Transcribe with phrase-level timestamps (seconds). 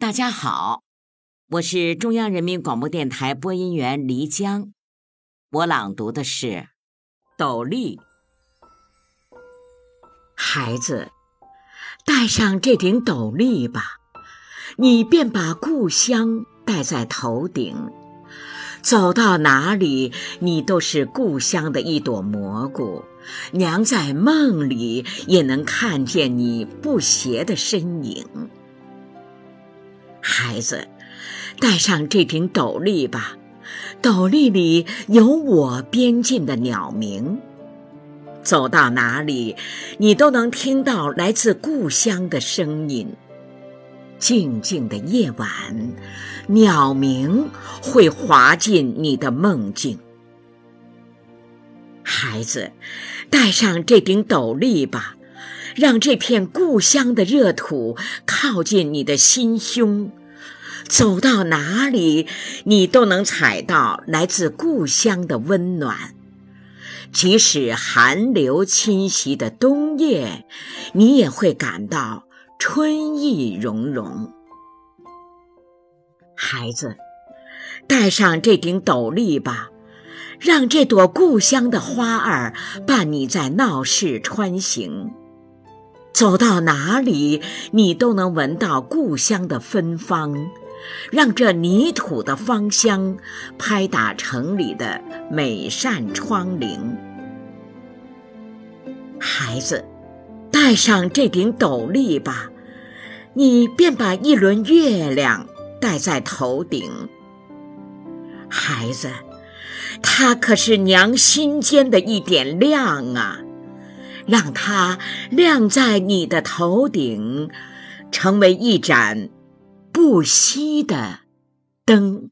[0.00, 0.82] 大家好，
[1.50, 4.72] 我是中央人民广播电台播音员黎江，
[5.50, 6.46] 我朗读的是
[7.36, 7.96] 《斗笠》。
[10.34, 11.10] 孩子，
[12.06, 13.98] 戴上这顶斗笠吧，
[14.78, 17.76] 你便把故乡戴在头顶，
[18.80, 23.04] 走到哪里，你都是故乡的一朵蘑菇，
[23.52, 28.49] 娘在梦里也能看见你不斜的身影。
[30.30, 30.86] 孩子，
[31.58, 33.36] 带上这顶斗笠吧，
[34.00, 37.40] 斗笠里有我编进的鸟鸣。
[38.44, 39.56] 走到哪里，
[39.98, 43.08] 你都能听到来自故乡的声音。
[44.20, 45.48] 静静的夜晚，
[46.46, 47.48] 鸟鸣
[47.82, 49.98] 会滑进你的梦境。
[52.04, 52.70] 孩子，
[53.28, 55.16] 戴上这顶斗笠吧。
[55.76, 60.10] 让这片故乡的热土靠近你的心胸，
[60.90, 62.26] 走到哪里，
[62.64, 66.16] 你都能采到来自故乡的温暖。
[67.12, 70.46] 即使寒流侵袭的冬夜，
[70.92, 72.24] 你也会感到
[72.58, 74.32] 春意融融。
[76.36, 76.96] 孩子，
[77.86, 79.70] 戴上这顶斗笠吧，
[80.40, 82.52] 让这朵故乡的花儿
[82.84, 85.12] 伴你在闹市穿行。
[86.12, 90.50] 走到哪里，你都能闻到故乡的芬芳，
[91.10, 93.16] 让这泥土的芳香
[93.58, 95.00] 拍打城里的
[95.30, 96.78] 每扇窗棂。
[99.18, 99.84] 孩子，
[100.50, 102.50] 戴上这顶斗笠吧，
[103.34, 105.46] 你便把一轮月亮
[105.80, 106.90] 戴在头顶。
[108.48, 109.08] 孩子，
[110.02, 113.40] 它可是娘心间的一点亮啊！
[114.26, 114.98] 让它
[115.30, 117.50] 亮在你的头顶，
[118.12, 119.28] 成为一盏
[119.92, 121.20] 不熄的
[121.84, 122.30] 灯。